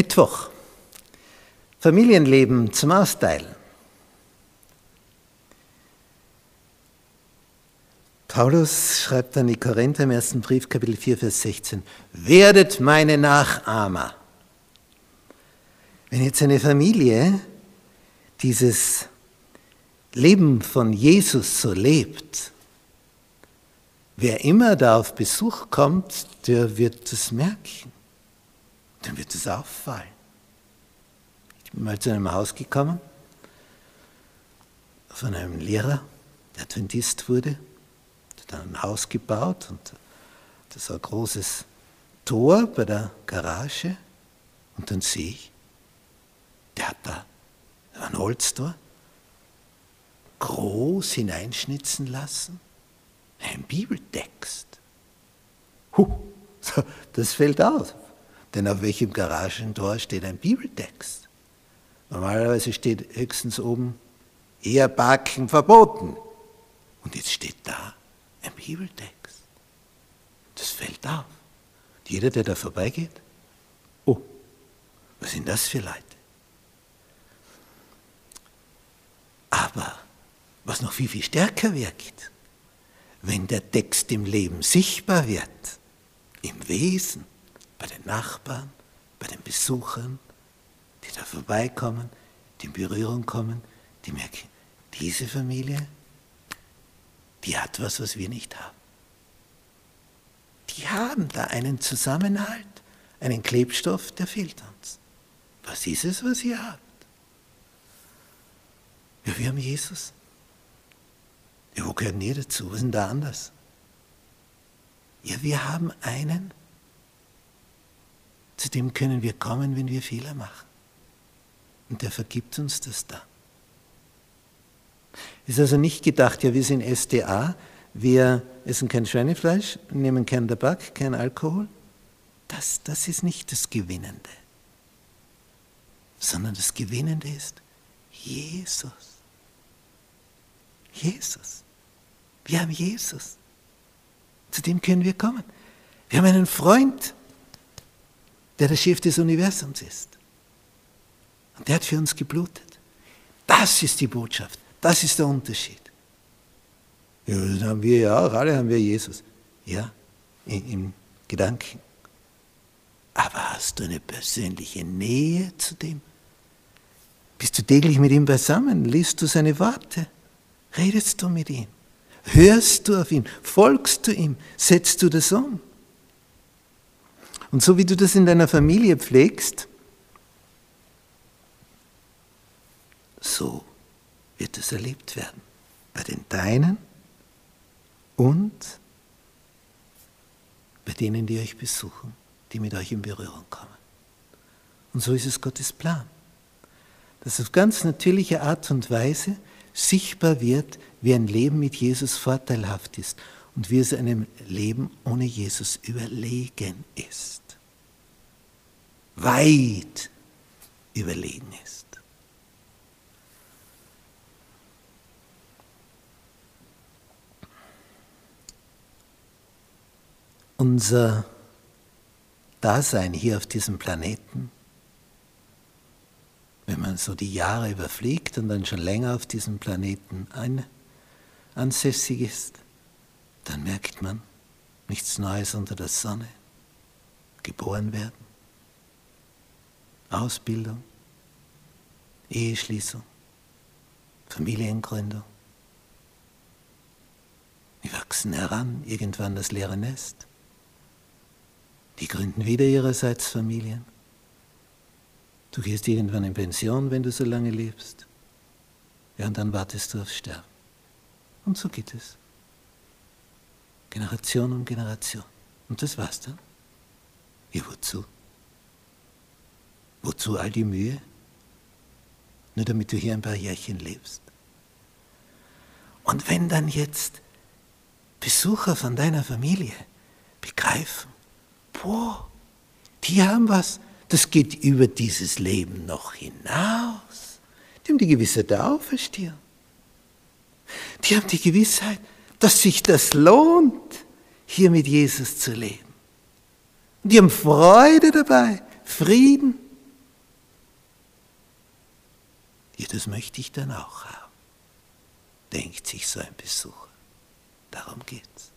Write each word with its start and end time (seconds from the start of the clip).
Mittwoch. 0.00 0.48
Familienleben 1.78 2.72
zum 2.72 2.90
Austeilen. 2.90 3.54
Paulus 8.26 8.98
schreibt 8.98 9.36
an 9.36 9.48
die 9.48 9.56
Korinther 9.56 10.04
im 10.04 10.10
ersten 10.10 10.40
Brief, 10.40 10.70
Kapitel 10.70 10.96
4, 10.96 11.18
Vers 11.18 11.42
16, 11.42 11.82
werdet 12.14 12.80
meine 12.80 13.18
Nachahmer. 13.18 14.14
Wenn 16.08 16.24
jetzt 16.24 16.40
eine 16.40 16.58
Familie 16.58 17.38
dieses 18.40 19.06
Leben 20.14 20.62
von 20.62 20.94
Jesus 20.94 21.60
so 21.60 21.74
lebt, 21.74 22.52
wer 24.16 24.46
immer 24.46 24.76
da 24.76 24.96
auf 24.96 25.14
Besuch 25.14 25.68
kommt, 25.68 26.26
der 26.46 26.78
wird 26.78 27.12
es 27.12 27.32
merken. 27.32 27.99
Es 29.40 29.48
auffallen. 29.48 30.08
Ich 31.64 31.72
bin 31.72 31.84
mal 31.84 31.98
zu 31.98 32.10
einem 32.10 32.30
Haus 32.30 32.54
gekommen 32.54 33.00
von 35.08 35.34
einem 35.34 35.58
Lehrer, 35.58 36.02
der 36.56 36.62
Adventist 36.62 37.28
wurde 37.28 37.58
dann 38.50 38.74
ein 38.74 38.82
Haus 38.82 39.08
gebaut 39.08 39.68
und 39.70 39.92
das 40.70 40.90
war 40.90 40.96
ein 40.96 41.02
großes 41.02 41.64
Tor 42.24 42.66
bei 42.66 42.84
der 42.84 43.10
Garage 43.26 43.96
und 44.76 44.90
dann 44.90 45.00
sehe 45.00 45.30
ich, 45.30 45.50
der 46.76 46.88
hat 46.88 46.96
da 47.02 47.24
ein 48.00 48.18
Holztor 48.18 48.74
groß 50.40 51.12
hineinschnitzen 51.12 52.06
lassen, 52.06 52.60
ein 53.40 53.62
Bibeltext. 53.62 54.66
Huh, 55.96 56.18
das 57.12 57.34
fällt 57.34 57.60
aus, 57.60 57.94
denn 58.54 58.66
auf 58.68 58.82
welchem 58.82 59.12
Garagentor 59.12 59.98
steht 59.98 60.24
ein 60.24 60.36
Bibeltext? 60.36 61.28
Normalerweise 62.10 62.72
steht 62.72 63.16
höchstens 63.16 63.60
oben 63.60 63.98
Ehebacken 64.62 65.48
verboten. 65.48 66.16
Und 67.04 67.14
jetzt 67.14 67.32
steht 67.32 67.56
da 67.62 67.94
ein 68.42 68.52
Bibeltext. 68.52 69.40
Das 70.54 70.70
fällt 70.70 71.06
auf. 71.06 71.24
Jeder, 72.06 72.30
der 72.30 72.42
da 72.42 72.56
vorbeigeht, 72.56 73.22
oh, 74.04 74.20
was 75.20 75.30
sind 75.30 75.46
das 75.46 75.68
für 75.68 75.78
Leute? 75.78 76.02
Aber 79.50 79.96
was 80.64 80.82
noch 80.82 80.92
viel, 80.92 81.08
viel 81.08 81.22
stärker 81.22 81.72
wirkt, 81.72 82.32
wenn 83.22 83.46
der 83.46 83.70
Text 83.70 84.10
im 84.10 84.24
Leben 84.24 84.62
sichtbar 84.62 85.28
wird, 85.28 85.48
im 86.42 86.68
Wesen, 86.68 87.24
den 88.00 88.06
Nachbarn, 88.06 88.70
bei 89.18 89.26
den 89.26 89.42
Besuchern, 89.42 90.18
die 91.04 91.14
da 91.14 91.24
vorbeikommen, 91.24 92.10
die 92.60 92.66
in 92.66 92.72
Berührung 92.72 93.26
kommen, 93.26 93.62
die 94.04 94.12
merken, 94.12 94.48
diese 94.98 95.26
Familie, 95.26 95.86
die 97.44 97.56
hat 97.56 97.80
was, 97.80 98.00
was 98.00 98.16
wir 98.16 98.28
nicht 98.28 98.58
haben. 98.58 98.76
Die 100.70 100.88
haben 100.88 101.28
da 101.28 101.44
einen 101.44 101.80
Zusammenhalt, 101.80 102.66
einen 103.20 103.42
Klebstoff, 103.42 104.12
der 104.12 104.26
fehlt 104.26 104.62
uns. 104.62 104.98
Was 105.64 105.86
ist 105.86 106.04
es, 106.04 106.24
was 106.24 106.42
ihr 106.44 106.62
habt? 106.62 106.80
Ja, 109.26 109.38
wir 109.38 109.48
haben 109.48 109.58
Jesus. 109.58 110.12
Ja, 111.76 111.86
wo 111.86 111.92
gehören 111.92 112.20
ihr 112.20 112.34
dazu? 112.34 112.68
Was 112.68 112.76
ist 112.76 112.82
denn 112.82 112.92
da 112.92 113.08
anders? 113.08 113.52
Ja, 115.22 115.42
wir 115.42 115.68
haben 115.68 115.92
einen, 116.00 116.52
zu 118.60 118.68
dem 118.68 118.92
können 118.92 119.22
wir 119.22 119.32
kommen, 119.32 119.74
wenn 119.74 119.88
wir 119.88 120.02
Fehler 120.02 120.34
machen. 120.34 120.66
Und 121.88 122.02
der 122.02 122.10
vergibt 122.10 122.58
uns 122.58 122.78
das 122.78 123.06
dann. 123.06 123.22
Ist 125.46 125.58
also 125.58 125.78
nicht 125.78 126.04
gedacht, 126.04 126.42
ja, 126.42 126.52
wir 126.52 126.62
sind 126.62 126.82
SDA, 126.82 127.56
wir 127.94 128.42
essen 128.66 128.86
kein 128.86 129.06
Schweinefleisch, 129.06 129.78
nehmen 129.90 130.26
keinen 130.26 130.46
Tabak, 130.46 130.94
kein 130.94 131.14
Alkohol. 131.14 131.68
Das, 132.48 132.82
das 132.84 133.08
ist 133.08 133.22
nicht 133.22 133.50
das 133.50 133.70
Gewinnende, 133.70 134.28
sondern 136.18 136.52
das 136.52 136.74
Gewinnende 136.74 137.28
ist 137.30 137.62
Jesus. 138.12 138.92
Jesus. 140.92 141.64
Wir 142.44 142.60
haben 142.60 142.70
Jesus. 142.70 143.38
Zu 144.50 144.60
dem 144.60 144.82
können 144.82 145.02
wir 145.02 145.14
kommen. 145.14 145.44
Wir 146.10 146.18
haben 146.18 146.26
einen 146.26 146.44
Freund, 146.44 147.14
der 148.60 148.68
der 148.68 148.76
Chef 148.76 149.00
des 149.00 149.18
Universums 149.18 149.82
ist. 149.82 150.10
Und 151.58 151.66
der 151.66 151.76
hat 151.76 151.84
für 151.84 151.98
uns 151.98 152.14
geblutet. 152.14 152.78
Das 153.46 153.82
ist 153.82 154.00
die 154.00 154.06
Botschaft. 154.06 154.58
Das 154.80 155.02
ist 155.02 155.18
der 155.18 155.26
Unterschied. 155.26 155.80
Ja, 157.26 157.36
das 157.36 157.62
haben 157.62 157.82
wir 157.82 157.98
ja 157.98 158.18
auch, 158.18 158.32
alle 158.32 158.56
haben 158.56 158.68
wir 158.68 158.80
Jesus. 158.80 159.22
Ja, 159.64 159.90
im 160.46 160.92
Gedanken. 161.26 161.80
Aber 163.14 163.52
hast 163.52 163.78
du 163.78 163.84
eine 163.84 164.00
persönliche 164.00 164.84
Nähe 164.84 165.52
zu 165.58 165.74
dem? 165.74 166.00
Bist 167.38 167.58
du 167.58 167.62
täglich 167.62 167.98
mit 167.98 168.12
ihm 168.12 168.24
beisammen? 168.24 168.84
Liest 168.84 169.20
du 169.22 169.26
seine 169.26 169.58
Worte? 169.58 170.06
Redest 170.76 171.22
du 171.22 171.28
mit 171.28 171.50
ihm? 171.50 171.66
Hörst 172.24 172.88
du 172.88 173.00
auf 173.00 173.10
ihn? 173.10 173.24
Folgst 173.42 174.06
du 174.06 174.12
ihm? 174.12 174.36
Setzt 174.56 175.02
du 175.02 175.08
das 175.08 175.32
um? 175.32 175.60
Und 177.52 177.62
so 177.62 177.76
wie 177.76 177.84
du 177.84 177.96
das 177.96 178.14
in 178.14 178.26
deiner 178.26 178.46
Familie 178.46 178.96
pflegst, 178.96 179.66
so 183.20 183.64
wird 184.38 184.56
es 184.56 184.72
erlebt 184.72 185.16
werden. 185.16 185.40
Bei 185.92 186.02
den 186.02 186.24
Deinen 186.28 186.78
und 188.16 188.52
bei 190.84 190.92
denen, 190.92 191.26
die 191.26 191.40
euch 191.40 191.56
besuchen, 191.58 192.14
die 192.52 192.60
mit 192.60 192.74
euch 192.74 192.92
in 192.92 193.02
Berührung 193.02 193.44
kommen. 193.50 193.68
Und 194.92 195.02
so 195.02 195.12
ist 195.12 195.26
es 195.26 195.40
Gottes 195.40 195.72
Plan, 195.72 196.06
dass 197.22 197.40
auf 197.40 197.52
ganz 197.52 197.84
natürliche 197.84 198.42
Art 198.42 198.70
und 198.70 198.90
Weise 198.90 199.36
sichtbar 199.72 200.40
wird, 200.40 200.78
wie 201.00 201.14
ein 201.14 201.26
Leben 201.26 201.58
mit 201.58 201.76
Jesus 201.76 202.16
vorteilhaft 202.16 202.98
ist 202.98 203.18
und 203.56 203.70
wie 203.70 203.78
es 203.78 203.92
einem 203.92 204.26
Leben 204.46 204.90
ohne 205.04 205.24
Jesus 205.24 205.78
überlegen 205.82 206.84
ist. 206.94 207.42
Weit 209.16 210.10
überlegen 210.94 211.52
ist. 211.64 211.80
unser 220.60 221.24
Dasein 222.60 223.14
hier 223.14 223.38
auf 223.38 223.46
diesem 223.46 223.78
Planeten, 223.78 224.50
wenn 226.66 226.78
man 226.80 226.98
so 226.98 227.14
die 227.14 227.32
Jahre 227.32 227.70
überfliegt 227.70 228.36
und 228.36 228.50
dann 228.50 228.66
schon 228.66 228.78
länger 228.78 229.14
auf 229.14 229.24
diesem 229.24 229.58
Planeten 229.58 230.28
ansässig 231.54 232.20
ist, 232.20 232.58
dann 233.50 233.64
merkt 233.64 234.00
man 234.00 234.22
nichts 234.86 235.18
Neues 235.18 235.56
unter 235.56 235.74
der 235.74 235.88
Sonne. 235.88 236.28
Geboren 237.42 237.92
werden, 237.92 238.24
Ausbildung, 240.08 240.84
Eheschließung, 242.28 243.02
Familiengründung. 244.28 245.24
Wir 247.82 247.92
wachsen 247.92 248.34
heran, 248.34 248.84
irgendwann 248.86 249.34
das 249.34 249.50
leere 249.50 249.76
Nest. 249.76 250.28
Die 251.98 252.06
gründen 252.06 252.44
wieder 252.44 252.66
ihrerseits 252.66 253.28
Familien. 253.28 253.84
Du 255.50 255.62
gehst 255.62 255.88
irgendwann 255.88 256.22
in 256.22 256.34
Pension, 256.34 256.90
wenn 256.92 257.02
du 257.02 257.10
so 257.10 257.24
lange 257.24 257.50
lebst. 257.50 258.06
Ja, 259.18 259.26
und 259.26 259.38
dann 259.38 259.52
wartest 259.52 259.92
du 259.94 260.02
aufs 260.02 260.14
Sterben. 260.14 260.44
Und 261.46 261.58
so 261.58 261.68
geht 261.68 261.94
es. 261.94 262.16
Generation 263.90 264.52
um 264.52 264.64
Generation. 264.64 265.24
Und 265.68 265.82
das 265.82 265.98
war's 265.98 266.20
dann. 266.20 266.38
Ja, 267.52 267.62
wozu? 267.68 268.04
Wozu 270.02 270.38
all 270.38 270.50
die 270.50 270.64
Mühe? 270.64 271.00
Nur 272.54 272.64
damit 272.64 272.92
du 272.92 272.96
hier 272.96 273.14
ein 273.14 273.22
paar 273.22 273.34
Jährchen 273.34 273.78
lebst. 273.78 274.22
Und 276.04 276.28
wenn 276.28 276.48
dann 276.48 276.68
jetzt 276.68 277.20
Besucher 278.20 278.76
von 278.76 278.96
deiner 278.96 279.22
Familie 279.22 279.74
begreifen, 280.40 281.10
boah, 281.72 282.28
die 283.04 283.22
haben 283.22 283.48
was, 283.48 283.80
das 284.08 284.30
geht 284.30 284.54
über 284.62 284.86
dieses 284.86 285.38
Leben 285.38 285.86
noch 285.86 286.14
hinaus. 286.14 287.38
Die 287.86 287.92
haben 287.92 287.98
die 287.98 288.06
Gewissheit 288.06 288.50
der 288.50 288.66
Auferstehung. 288.66 289.38
Die 291.04 291.16
haben 291.16 291.26
die 291.26 291.40
Gewissheit, 291.40 292.00
dass 292.40 292.60
sich 292.62 292.82
das 292.82 293.14
lohnt, 293.14 294.04
hier 294.46 294.70
mit 294.70 294.88
Jesus 294.88 295.38
zu 295.38 295.52
leben. 295.52 295.94
Und 297.04 297.12
die 297.12 297.18
haben 297.18 297.30
Freude 297.30 298.10
dabei, 298.10 298.62
Frieden. 298.84 299.58
Ja, 302.76 302.86
das 302.90 303.06
möchte 303.06 303.40
ich 303.40 303.52
dann 303.52 303.70
auch 303.70 304.06
haben, 304.06 304.32
denkt 305.52 305.86
sich 305.86 306.08
so 306.08 306.18
ein 306.18 306.34
Besucher. 306.36 306.88
Darum 307.70 308.00
geht's. 308.06 308.50